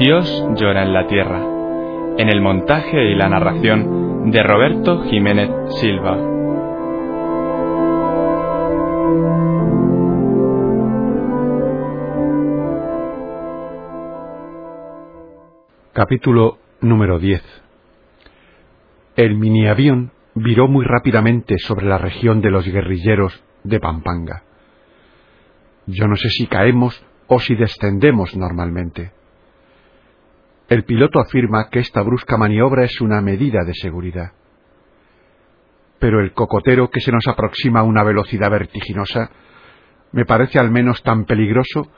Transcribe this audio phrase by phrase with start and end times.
[0.00, 1.42] Dios llora en la tierra,
[2.16, 6.16] en el montaje y la narración de Roberto Jiménez Silva.
[15.92, 17.42] Capítulo número 10
[19.16, 24.44] El miniavión viró muy rápidamente sobre la región de los guerrilleros de Pampanga.
[25.86, 29.19] Yo no sé si caemos o si descendemos normalmente.
[30.70, 34.34] El piloto afirma que esta brusca maniobra es una medida de seguridad.
[35.98, 39.32] Pero el cocotero que se nos aproxima a una velocidad vertiginosa
[40.12, 41.90] me parece al menos tan peligroso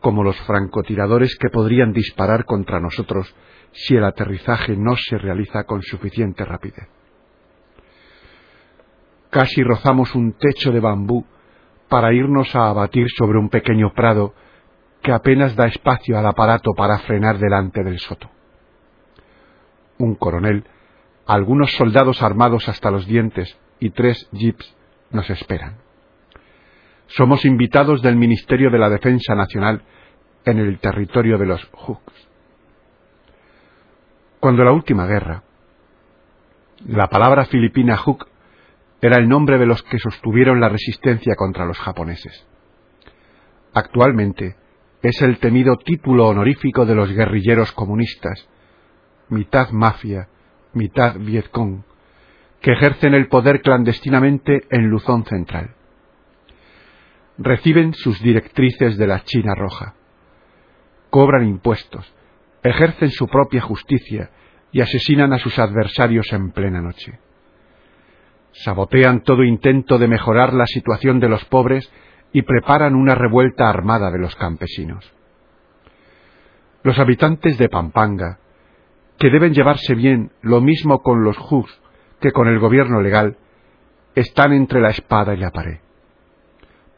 [0.00, 3.32] como los francotiradores que podrían disparar contra nosotros
[3.70, 6.88] si el aterrizaje no se realiza con suficiente rapidez.
[9.30, 11.24] Casi rozamos un techo de bambú
[11.88, 14.34] para irnos a abatir sobre un pequeño prado
[15.06, 18.28] que apenas da espacio al aparato para frenar delante del soto.
[19.98, 20.64] Un coronel,
[21.26, 24.76] algunos soldados armados hasta los dientes y tres jeeps
[25.12, 25.76] nos esperan.
[27.06, 29.84] Somos invitados del Ministerio de la Defensa Nacional
[30.44, 32.28] en el territorio de los Hooks.
[34.40, 35.44] Cuando la última guerra,
[36.84, 38.26] la palabra filipina Hook
[39.00, 42.44] era el nombre de los que sostuvieron la resistencia contra los japoneses.
[43.72, 44.65] Actualmente
[45.02, 48.48] es el temido título honorífico de los guerrilleros comunistas,
[49.28, 50.28] mitad mafia,
[50.72, 51.82] mitad Vietcong,
[52.60, 55.74] que ejercen el poder clandestinamente en Luzón Central.
[57.38, 59.94] Reciben sus directrices de la China Roja.
[61.10, 62.12] Cobran impuestos,
[62.62, 64.30] ejercen su propia justicia
[64.72, 67.18] y asesinan a sus adversarios en plena noche.
[68.52, 71.90] Sabotean todo intento de mejorar la situación de los pobres
[72.32, 75.12] y preparan una revuelta armada de los campesinos.
[76.82, 78.38] Los habitantes de Pampanga,
[79.18, 81.80] que deben llevarse bien lo mismo con los Hus
[82.20, 83.36] que con el gobierno legal,
[84.14, 85.78] están entre la espada y la pared.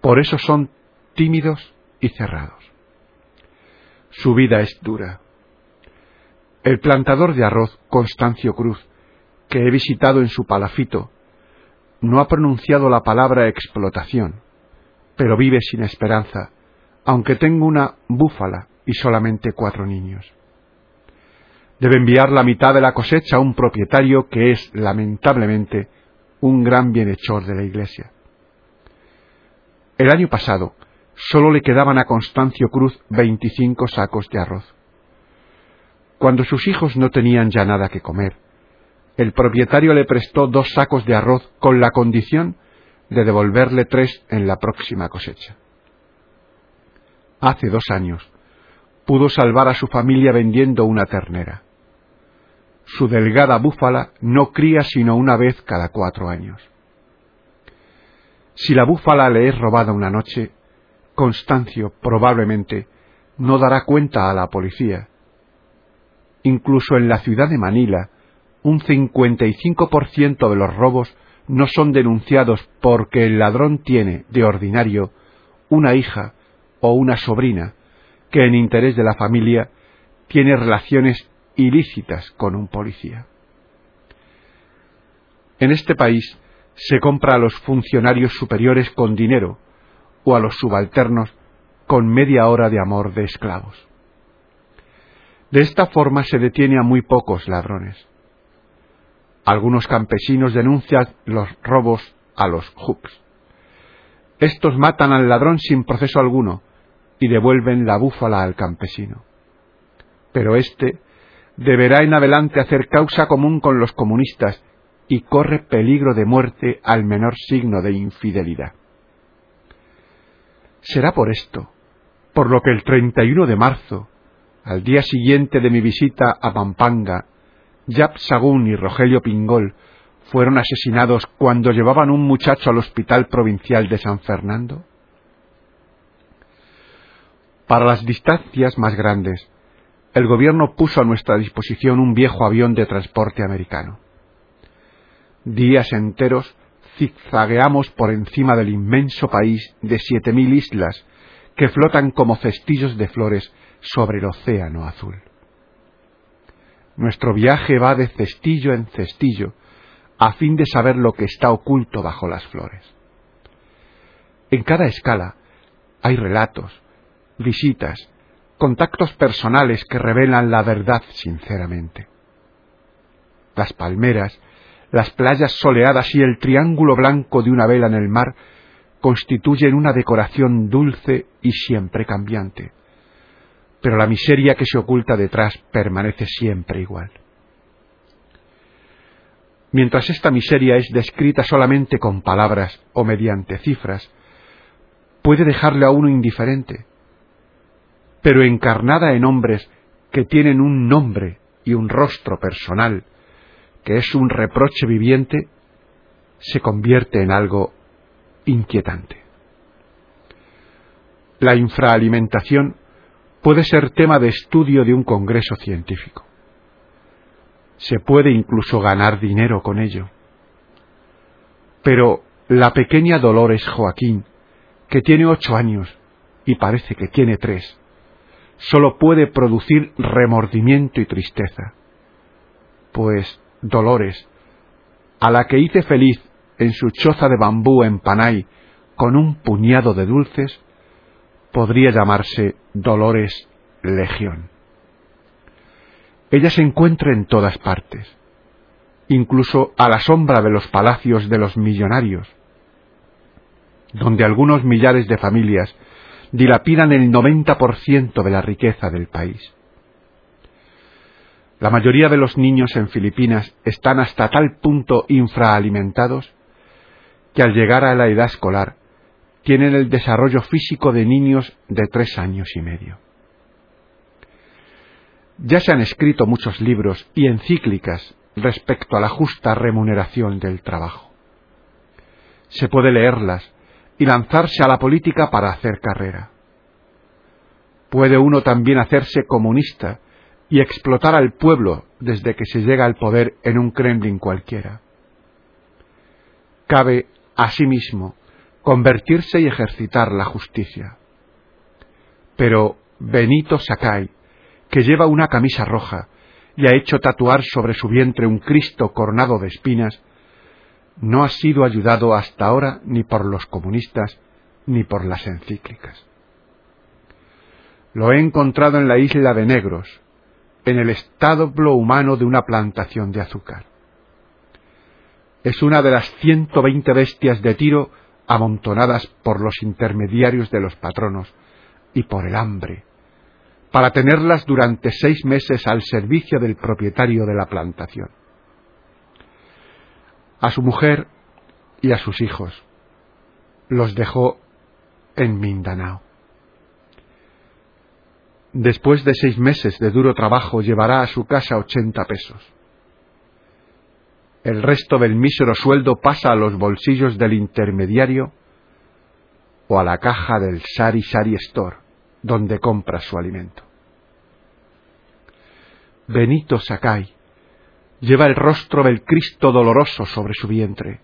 [0.00, 0.71] Por eso son
[1.15, 2.65] tímidos y cerrados.
[4.10, 5.21] Su vida es dura.
[6.62, 8.84] El plantador de arroz, Constancio Cruz,
[9.49, 11.10] que he visitado en su palafito,
[12.00, 14.41] no ha pronunciado la palabra explotación,
[15.18, 16.50] pero vive sin esperanza,
[17.04, 20.32] aunque tenga una búfala y solamente cuatro niños.
[21.80, 25.88] Debe enviar la mitad de la cosecha a un propietario que es, lamentablemente,
[26.40, 28.12] un gran bienhechor de la Iglesia.
[29.98, 30.74] El año pasado
[31.14, 34.72] solo le quedaban a Constancio Cruz veinticinco sacos de arroz.
[36.18, 38.36] Cuando sus hijos no tenían ya nada que comer,
[39.16, 42.56] el propietario le prestó dos sacos de arroz con la condición
[43.10, 45.56] de devolverle tres en la próxima cosecha.
[47.41, 48.28] Hace dos años
[49.06, 51.62] pudo salvar a su familia vendiendo una ternera
[52.88, 56.58] su delgada búfala no cría sino una vez cada cuatro años.
[58.54, 60.52] Si la búfala le es robada una noche,
[61.14, 62.88] Constancio probablemente
[63.36, 65.08] no dará cuenta a la policía.
[66.44, 68.08] Incluso en la ciudad de Manila,
[68.62, 71.14] un 55% de los robos
[71.48, 75.10] no son denunciados porque el ladrón tiene, de ordinario,
[75.69, 76.34] una hija
[76.81, 77.75] o una sobrina
[78.31, 79.70] que en interés de la familia
[80.28, 83.27] tiene relaciones ilícitas con un policía.
[85.59, 86.39] En este país
[86.74, 89.59] se compra a los funcionarios superiores con dinero
[90.24, 91.34] o a los subalternos
[91.86, 93.89] con media hora de amor de esclavos.
[95.50, 97.97] De esta forma se detiene a muy pocos ladrones.
[99.48, 102.03] Algunos campesinos denuncian los robos
[102.36, 103.18] a los hooks.
[104.39, 106.60] Estos matan al ladrón sin proceso alguno
[107.18, 109.24] y devuelven la búfala al campesino.
[110.33, 110.98] Pero éste
[111.56, 114.62] deberá en adelante hacer causa común con los comunistas
[115.09, 118.74] y corre peligro de muerte al menor signo de infidelidad.
[120.83, 121.71] Será por esto,
[122.34, 124.09] por lo que el 31 de marzo,
[124.62, 127.24] al día siguiente de mi visita a Pampanga,
[127.88, 129.74] Yap Sagún y Rogelio Pingol
[130.30, 134.84] fueron asesinados cuando llevaban un muchacho al Hospital Provincial de San Fernando?
[137.66, 139.50] Para las distancias más grandes,
[140.12, 143.98] el gobierno puso a nuestra disposición un viejo avión de transporte americano.
[145.44, 146.54] Días enteros
[146.98, 151.06] zigzagueamos por encima del inmenso país de siete mil islas
[151.56, 153.50] que flotan como cestillos de flores
[153.80, 155.28] sobre el océano azul.
[156.98, 159.53] Nuestro viaje va de cestillo en cestillo
[160.18, 162.92] a fin de saber lo que está oculto bajo las flores.
[164.50, 165.36] En cada escala
[166.03, 166.72] hay relatos,
[167.39, 168.10] visitas,
[168.59, 172.09] contactos personales que revelan la verdad sinceramente.
[173.54, 174.36] Las palmeras,
[174.91, 178.34] las playas soleadas y el triángulo blanco de una vela en el mar
[179.00, 182.72] constituyen una decoración dulce y siempre cambiante,
[183.80, 187.10] pero la miseria que se oculta detrás permanece siempre igual.
[189.71, 194.10] Mientras esta miseria es descrita solamente con palabras o mediante cifras,
[195.22, 196.86] puede dejarle a uno indiferente,
[198.22, 199.71] pero encarnada en hombres
[200.10, 203.04] que tienen un nombre y un rostro personal,
[203.84, 205.48] que es un reproche viviente,
[206.39, 207.72] se convierte en algo
[208.47, 209.22] inquietante.
[211.41, 212.77] La infraalimentación
[213.42, 216.24] puede ser tema de estudio de un congreso científico.
[217.76, 220.08] Se puede incluso ganar dinero con ello.
[221.82, 224.24] Pero la pequeña Dolores Joaquín,
[224.88, 225.96] que tiene ocho años
[226.44, 227.78] y parece que tiene tres,
[228.56, 231.74] sólo puede producir remordimiento y tristeza.
[232.92, 234.28] Pues Dolores,
[235.20, 236.20] a la que hice feliz
[236.58, 238.46] en su choza de bambú en Panay
[238.96, 240.60] con un puñado de dulces,
[241.53, 243.48] podría llamarse Dolores
[243.83, 244.50] Legión.
[246.30, 248.06] Ella se encuentra en todas partes,
[249.09, 252.28] incluso a la sombra de los palacios de los millonarios,
[253.95, 255.74] donde algunos millares de familias
[256.33, 259.54] dilapidan el 90% de la riqueza del país.
[261.61, 266.33] La mayoría de los niños en Filipinas están hasta tal punto infraalimentados
[267.35, 268.77] que al llegar a la edad escolar
[269.49, 272.99] tienen el desarrollo físico de niños de tres años y medio.
[275.38, 281.11] Ya se han escrito muchos libros y encíclicas respecto a la justa remuneración del trabajo.
[282.49, 283.50] Se puede leerlas
[283.97, 286.28] y lanzarse a la política para hacer carrera.
[287.88, 290.00] Puede uno también hacerse comunista
[290.50, 294.83] y explotar al pueblo desde que se llega al poder en un Kremlin cualquiera.
[296.66, 298.14] Cabe, asimismo,
[298.68, 300.99] convertirse y ejercitar la justicia.
[302.37, 304.11] Pero Benito Sakai,
[304.68, 306.09] que lleva una camisa roja
[306.54, 309.99] y ha hecho tatuar sobre su vientre un Cristo coronado de espinas,
[311.00, 314.20] no ha sido ayudado hasta ahora ni por los comunistas
[314.66, 316.06] ni por las encíclicas.
[317.94, 320.02] Lo he encontrado en la isla de Negros,
[320.66, 323.64] en el establo humano de una plantación de azúcar.
[325.42, 327.90] Es una de las ciento veinte bestias de tiro
[328.28, 331.35] amontonadas por los intermediarios de los patronos
[331.95, 332.85] y por el hambre,
[333.73, 338.11] para tenerlas durante seis meses al servicio del propietario de la plantación.
[340.41, 341.09] A su mujer
[341.81, 342.62] y a sus hijos
[343.69, 344.38] los dejó
[345.17, 346.02] en Mindanao.
[348.52, 352.58] Después de seis meses de duro trabajo llevará a su casa ochenta pesos.
[354.49, 358.33] El resto del mísero sueldo pasa a los bolsillos del intermediario
[359.69, 361.76] o a la caja del Sari Sari Store,
[362.23, 363.62] donde compra su alimento.
[366.07, 367.12] Benito Sakai
[368.00, 371.02] lleva el rostro del Cristo doloroso sobre su vientre,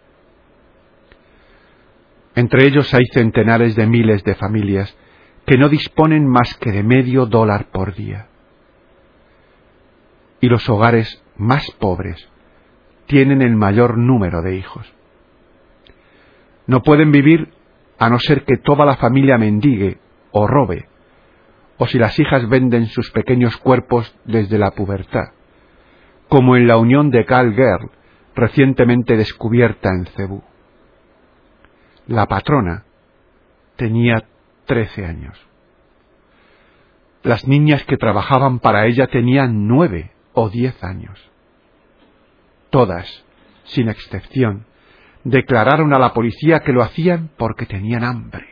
[2.34, 4.96] Entre ellos hay centenares de miles de familias
[5.46, 8.26] que no disponen más que de medio dólar por día.
[10.40, 12.28] Y los hogares más pobres
[13.06, 14.87] tienen el mayor número de hijos.
[16.66, 17.52] No pueden vivir
[17.99, 19.99] a no ser que toda la familia mendigue
[20.30, 20.87] o robe,
[21.78, 25.32] o si las hijas venden sus pequeños cuerpos desde la pubertad,
[26.28, 27.90] como en la unión de Cal Girl,
[28.35, 30.42] recientemente descubierta en Cebú.
[32.06, 32.85] La patrona
[33.76, 34.25] tenía
[34.66, 35.40] trece años.
[37.23, 41.29] Las niñas que trabajaban para ella tenían nueve o diez años.
[42.70, 43.24] Todas,
[43.64, 44.66] sin excepción,
[45.24, 48.46] declararon a la policía que lo hacían porque tenían hambre.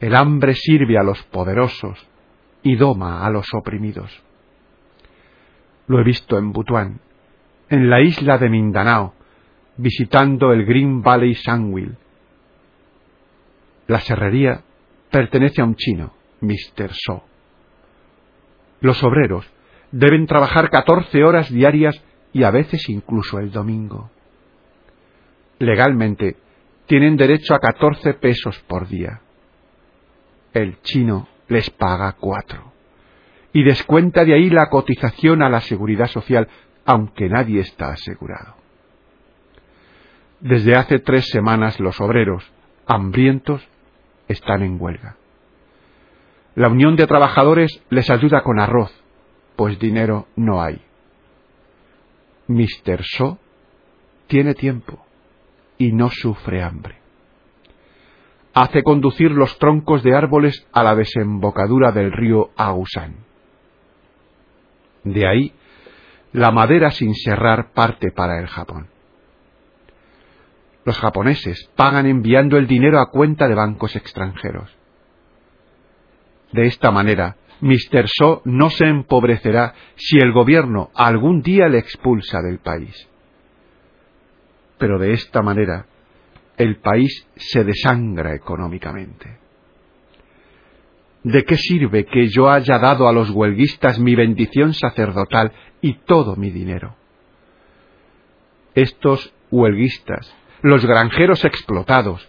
[0.00, 2.06] El hambre sirve a los poderosos
[2.62, 4.22] y doma a los oprimidos.
[5.86, 7.00] Lo he visto en Butuan,
[7.68, 9.14] en la isla de Mindanao,
[9.76, 11.92] visitando el Green Valley Sandwich.
[13.86, 14.62] La serrería
[15.10, 16.90] pertenece a un chino, Mr.
[16.92, 17.24] So.
[18.80, 19.48] Los obreros
[19.92, 24.10] deben trabajar catorce horas diarias y a veces incluso el domingo.
[25.58, 26.36] Legalmente
[26.86, 29.20] tienen derecho a catorce pesos por día.
[30.52, 32.72] El chino les paga cuatro
[33.52, 36.48] y descuenta de ahí la cotización a la seguridad social,
[36.84, 38.54] aunque nadie está asegurado.
[40.40, 42.50] Desde hace tres semanas los obreros,
[42.86, 43.66] hambrientos,
[44.28, 45.16] están en huelga.
[46.54, 48.92] La Unión de Trabajadores les ayuda con arroz,
[49.56, 50.82] pues dinero no hay.
[52.48, 53.02] Mr.
[53.04, 53.38] So
[54.26, 55.04] tiene tiempo
[55.78, 56.96] y no sufre hambre.
[58.54, 63.16] Hace conducir los troncos de árboles a la desembocadura del río Agusan.
[65.04, 65.54] De ahí,
[66.32, 68.88] la madera sin serrar parte para el Japón.
[70.84, 74.76] Los japoneses pagan enviando el dinero a cuenta de bancos extranjeros.
[76.52, 78.08] De esta manera, Mr.
[78.08, 83.08] So no se empobrecerá si el gobierno algún día le expulsa del país.
[84.78, 85.86] Pero de esta manera,
[86.56, 89.38] el país se desangra económicamente.
[91.22, 96.34] ¿De qué sirve que yo haya dado a los huelguistas mi bendición sacerdotal y todo
[96.34, 96.96] mi dinero?
[98.74, 102.28] Estos huelguistas, los granjeros explotados,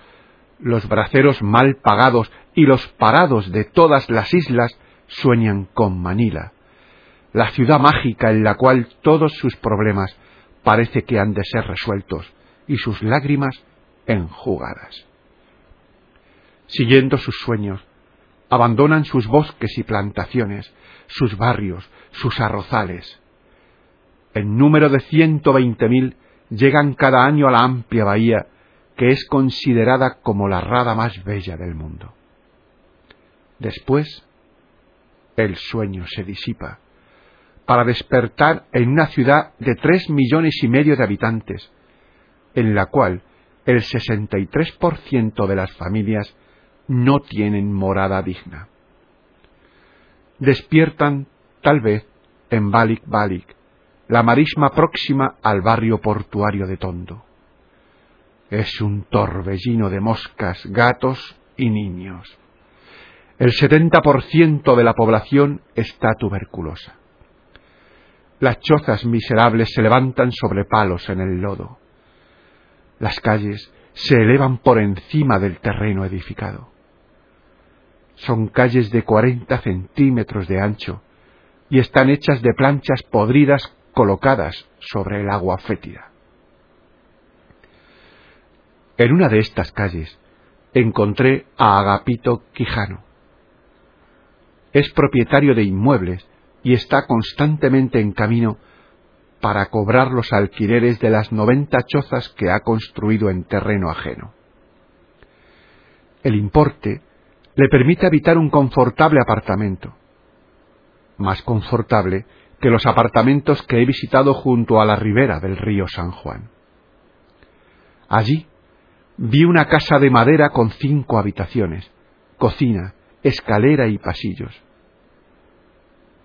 [0.59, 4.77] los braceros mal pagados y los parados de todas las islas
[5.13, 6.53] sueñan con Manila,
[7.33, 10.15] la ciudad mágica en la cual todos sus problemas
[10.63, 12.31] parece que han de ser resueltos
[12.67, 13.63] y sus lágrimas
[14.05, 15.05] enjugadas.
[16.67, 17.83] Siguiendo sus sueños,
[18.49, 20.71] abandonan sus bosques y plantaciones,
[21.07, 23.19] sus barrios, sus arrozales.
[24.33, 26.15] En número de ciento veinte mil
[26.49, 28.47] llegan cada año a la amplia bahía
[28.95, 32.13] que es considerada como la rada más bella del mundo.
[33.59, 34.23] Después,
[35.37, 36.79] el sueño se disipa,
[37.65, 41.71] para despertar en una ciudad de tres millones y medio de habitantes,
[42.53, 43.23] en la cual
[43.65, 46.35] el 63% de las familias
[46.87, 48.67] no tienen morada digna.
[50.39, 51.27] Despiertan,
[51.61, 52.05] tal vez,
[52.49, 53.55] en Balik Balik,
[54.09, 57.23] la marisma próxima al barrio portuario de Tondo.
[58.49, 62.37] Es un torbellino de moscas, gatos y niños.
[63.43, 66.95] El 70% de la población está tuberculosa.
[68.39, 71.77] Las chozas miserables se levantan sobre palos en el lodo.
[72.99, 76.69] Las calles se elevan por encima del terreno edificado.
[78.15, 81.01] Son calles de cuarenta centímetros de ancho
[81.69, 86.11] y están hechas de planchas podridas colocadas sobre el agua fétida.
[88.97, 90.17] En una de estas calles
[90.73, 93.02] encontré a Agapito Quijano.
[94.73, 96.27] Es propietario de inmuebles
[96.63, 98.57] y está constantemente en camino
[99.39, 104.33] para cobrar los alquileres de las noventa chozas que ha construido en terreno ajeno.
[106.23, 107.01] El importe
[107.55, 109.93] le permite habitar un confortable apartamento,
[111.17, 112.25] más confortable
[112.59, 116.49] que los apartamentos que he visitado junto a la ribera del río San Juan.
[118.07, 118.47] Allí
[119.17, 121.91] vi una casa de madera con cinco habitaciones,
[122.37, 124.61] cocina, escalera y pasillos.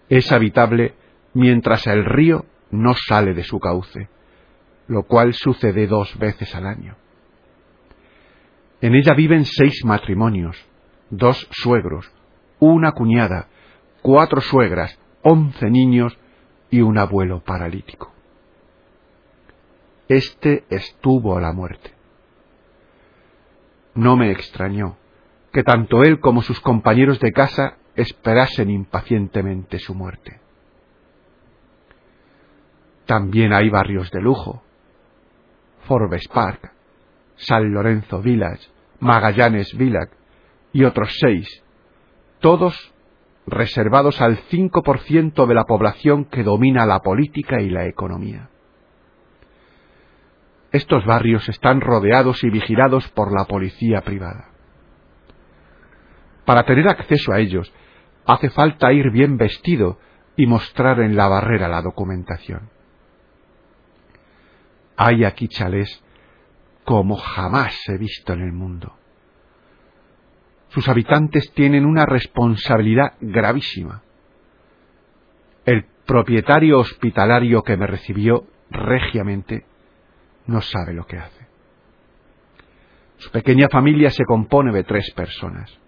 [0.08, 0.94] Es habitable
[1.34, 4.08] mientras el río no sale de su cauce,
[4.88, 6.96] lo cual sucede dos veces al año.
[8.80, 10.56] En ella viven seis matrimonios,
[11.10, 12.10] dos suegros,
[12.58, 13.48] una cuñada,
[14.02, 16.18] cuatro suegras, once niños
[16.70, 18.12] y un abuelo paralítico.
[20.08, 21.92] Este estuvo a la muerte.
[23.94, 24.96] No me extrañó
[25.52, 30.40] que tanto él como sus compañeros de casa esperasen impacientemente su muerte.
[33.06, 34.62] También hay barrios de lujo.
[35.86, 36.72] Forbes Park,
[37.36, 38.68] San Lorenzo Village,
[39.00, 40.12] Magallanes Village
[40.72, 41.64] y otros seis,
[42.40, 42.92] todos
[43.46, 48.50] reservados al 5% de la población que domina la política y la economía.
[50.70, 54.50] Estos barrios están rodeados y vigilados por la policía privada.
[56.48, 57.70] Para tener acceso a ellos
[58.24, 59.98] hace falta ir bien vestido
[60.34, 62.70] y mostrar en la barrera la documentación.
[64.96, 66.02] Hay aquí chalés
[66.86, 68.96] como jamás he visto en el mundo.
[70.70, 74.00] Sus habitantes tienen una responsabilidad gravísima.
[75.66, 79.66] El propietario hospitalario que me recibió regiamente
[80.46, 81.46] no sabe lo que hace.
[83.18, 85.78] Su pequeña familia se compone de tres personas.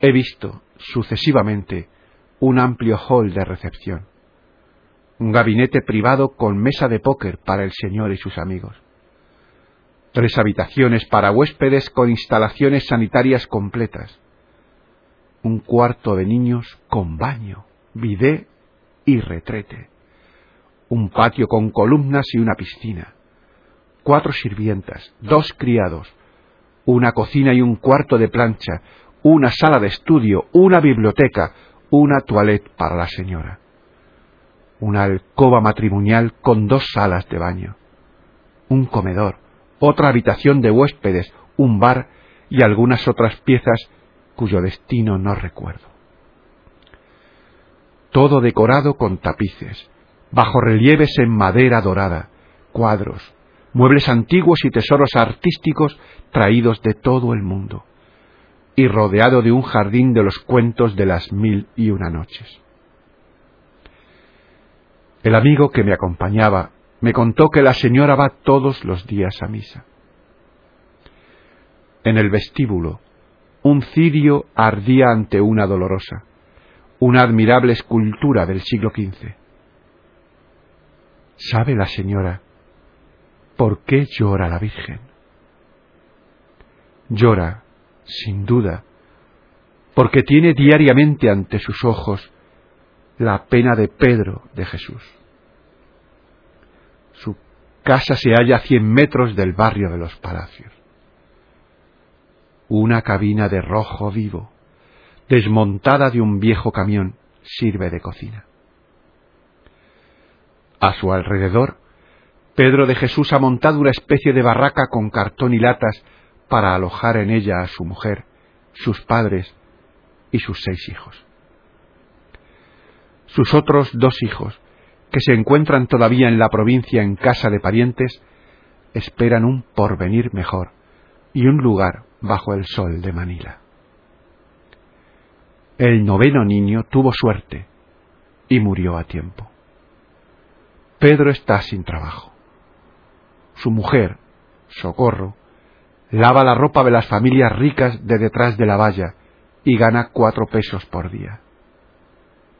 [0.00, 1.88] He visto sucesivamente
[2.38, 4.06] un amplio hall de recepción,
[5.18, 8.80] un gabinete privado con mesa de póker para el señor y sus amigos,
[10.12, 14.20] tres habitaciones para huéspedes con instalaciones sanitarias completas,
[15.42, 17.64] un cuarto de niños con baño,
[17.94, 18.46] bidé
[19.04, 19.88] y retrete,
[20.88, 23.14] un patio con columnas y una piscina,
[24.04, 26.08] cuatro sirvientas, dos criados,
[26.84, 28.80] una cocina y un cuarto de plancha,
[29.22, 31.52] una sala de estudio, una biblioteca,
[31.90, 33.58] una toilette para la señora,
[34.80, 37.76] una alcoba matrimonial con dos salas de baño,
[38.68, 39.36] un comedor,
[39.80, 42.08] otra habitación de huéspedes, un bar
[42.50, 43.88] y algunas otras piezas
[44.36, 45.86] cuyo destino no recuerdo.
[48.10, 49.90] Todo decorado con tapices,
[50.30, 52.30] bajo relieves en madera dorada,
[52.72, 53.34] cuadros,
[53.72, 55.98] muebles antiguos y tesoros artísticos
[56.30, 57.84] traídos de todo el mundo,
[58.78, 62.60] y rodeado de un jardín de los cuentos de las mil y una noches.
[65.24, 66.70] El amigo que me acompañaba
[67.00, 69.84] me contó que la señora va todos los días a misa.
[72.04, 73.00] En el vestíbulo,
[73.62, 76.22] un cirio ardía ante una dolorosa,
[77.00, 79.34] una admirable escultura del siglo XV.
[81.34, 82.42] ¿Sabe la señora
[83.56, 85.00] ¿Por qué llora la Virgen?
[87.08, 87.64] Llora,
[88.08, 88.84] sin duda,
[89.94, 92.30] porque tiene diariamente ante sus ojos
[93.18, 95.02] la pena de Pedro de Jesús.
[97.12, 97.36] Su
[97.82, 100.72] casa se halla a cien metros del barrio de los palacios.
[102.68, 104.50] Una cabina de rojo vivo,
[105.28, 108.44] desmontada de un viejo camión, sirve de cocina.
[110.80, 111.78] A su alrededor
[112.58, 116.02] Pedro de Jesús ha montado una especie de barraca con cartón y latas
[116.48, 118.24] para alojar en ella a su mujer,
[118.72, 119.54] sus padres
[120.30, 121.24] y sus seis hijos.
[123.26, 124.58] Sus otros dos hijos,
[125.10, 128.22] que se encuentran todavía en la provincia en casa de parientes,
[128.94, 130.70] esperan un porvenir mejor
[131.32, 133.60] y un lugar bajo el sol de Manila.
[135.76, 137.66] El noveno niño tuvo suerte
[138.48, 139.50] y murió a tiempo.
[140.98, 142.32] Pedro está sin trabajo
[143.58, 144.18] su mujer,
[144.68, 145.34] Socorro,
[146.10, 149.14] lava la ropa de las familias ricas de detrás de la valla
[149.64, 151.40] y gana cuatro pesos por día.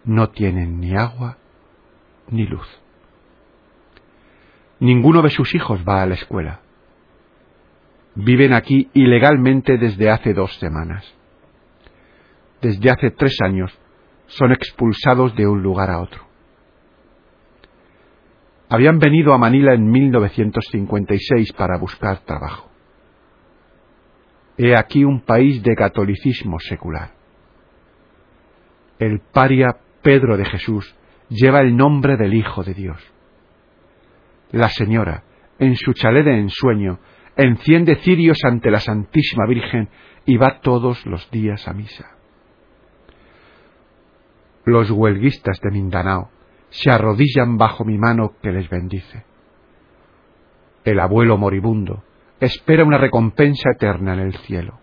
[0.04, 1.38] No tienen ni agua
[2.30, 2.68] ni luz.
[4.80, 6.60] Ninguno de sus hijos va a la escuela.
[8.14, 11.04] Viven aquí ilegalmente desde hace dos semanas.
[12.60, 13.76] Desde hace tres años
[14.26, 16.26] son expulsados de un lugar a otro.
[18.68, 22.67] Habían venido a Manila en 1956 para buscar trabajo.
[24.58, 27.12] He aquí un país de catolicismo secular.
[28.98, 30.96] El paria Pedro de Jesús
[31.28, 33.00] lleva el nombre del Hijo de Dios.
[34.50, 35.22] La señora,
[35.60, 36.98] en su chalet de ensueño,
[37.36, 39.88] enciende cirios ante la Santísima Virgen
[40.26, 42.16] y va todos los días a misa.
[44.64, 46.30] Los huelguistas de Mindanao
[46.70, 49.24] se arrodillan bajo mi mano que les bendice.
[50.84, 52.02] El abuelo moribundo
[52.40, 54.78] espera una recompensa eterna en el cielo.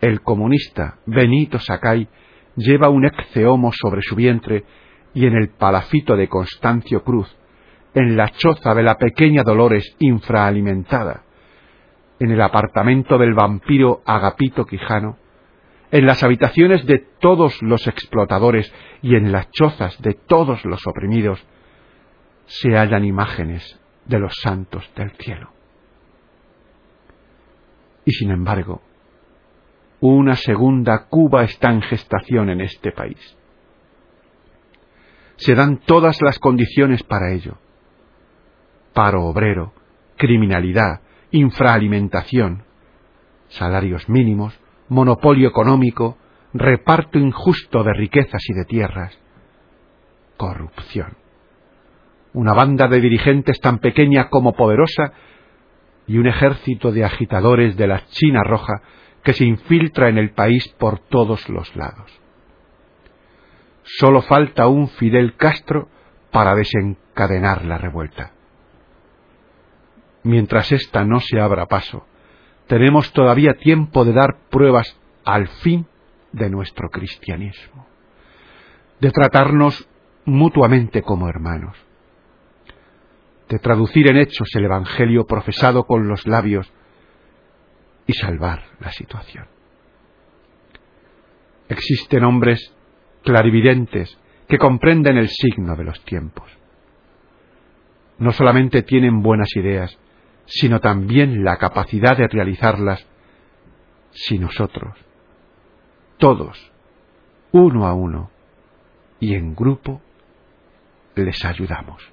[0.00, 2.08] El comunista Benito Sakai
[2.56, 4.64] lleva un exceomo sobre su vientre
[5.14, 7.34] y en el palafito de Constancio Cruz,
[7.94, 11.24] en la choza de la pequeña Dolores infraalimentada,
[12.18, 15.18] en el apartamento del vampiro Agapito Quijano,
[15.90, 21.46] en las habitaciones de todos los explotadores y en las chozas de todos los oprimidos,
[22.46, 25.50] se hallan imágenes de los santos del cielo.
[28.04, 28.82] Y sin embargo,
[30.00, 33.36] una segunda Cuba está en gestación en este país.
[35.36, 37.58] Se dan todas las condiciones para ello.
[38.92, 39.72] Paro obrero,
[40.16, 42.64] criminalidad, infraalimentación,
[43.48, 46.18] salarios mínimos, monopolio económico,
[46.52, 49.18] reparto injusto de riquezas y de tierras,
[50.36, 51.16] corrupción.
[52.34, 55.12] Una banda de dirigentes tan pequeña como poderosa
[56.06, 58.82] y un ejército de agitadores de la China roja
[59.22, 62.10] que se infiltra en el país por todos los lados.
[63.84, 65.88] Solo falta un Fidel Castro
[66.30, 68.32] para desencadenar la revuelta.
[70.24, 72.06] Mientras ésta no se abra paso,
[72.66, 75.86] tenemos todavía tiempo de dar pruebas al fin
[76.32, 77.86] de nuestro cristianismo,
[79.00, 79.88] de tratarnos
[80.24, 81.76] mutuamente como hermanos,
[83.52, 86.72] de traducir en hechos el Evangelio profesado con los labios
[88.06, 89.46] y salvar la situación.
[91.68, 92.74] Existen hombres
[93.22, 96.50] clarividentes que comprenden el signo de los tiempos.
[98.16, 99.98] No solamente tienen buenas ideas,
[100.46, 103.06] sino también la capacidad de realizarlas
[104.12, 104.96] si nosotros,
[106.16, 106.72] todos,
[107.52, 108.30] uno a uno
[109.20, 110.00] y en grupo,
[111.14, 112.12] les ayudamos.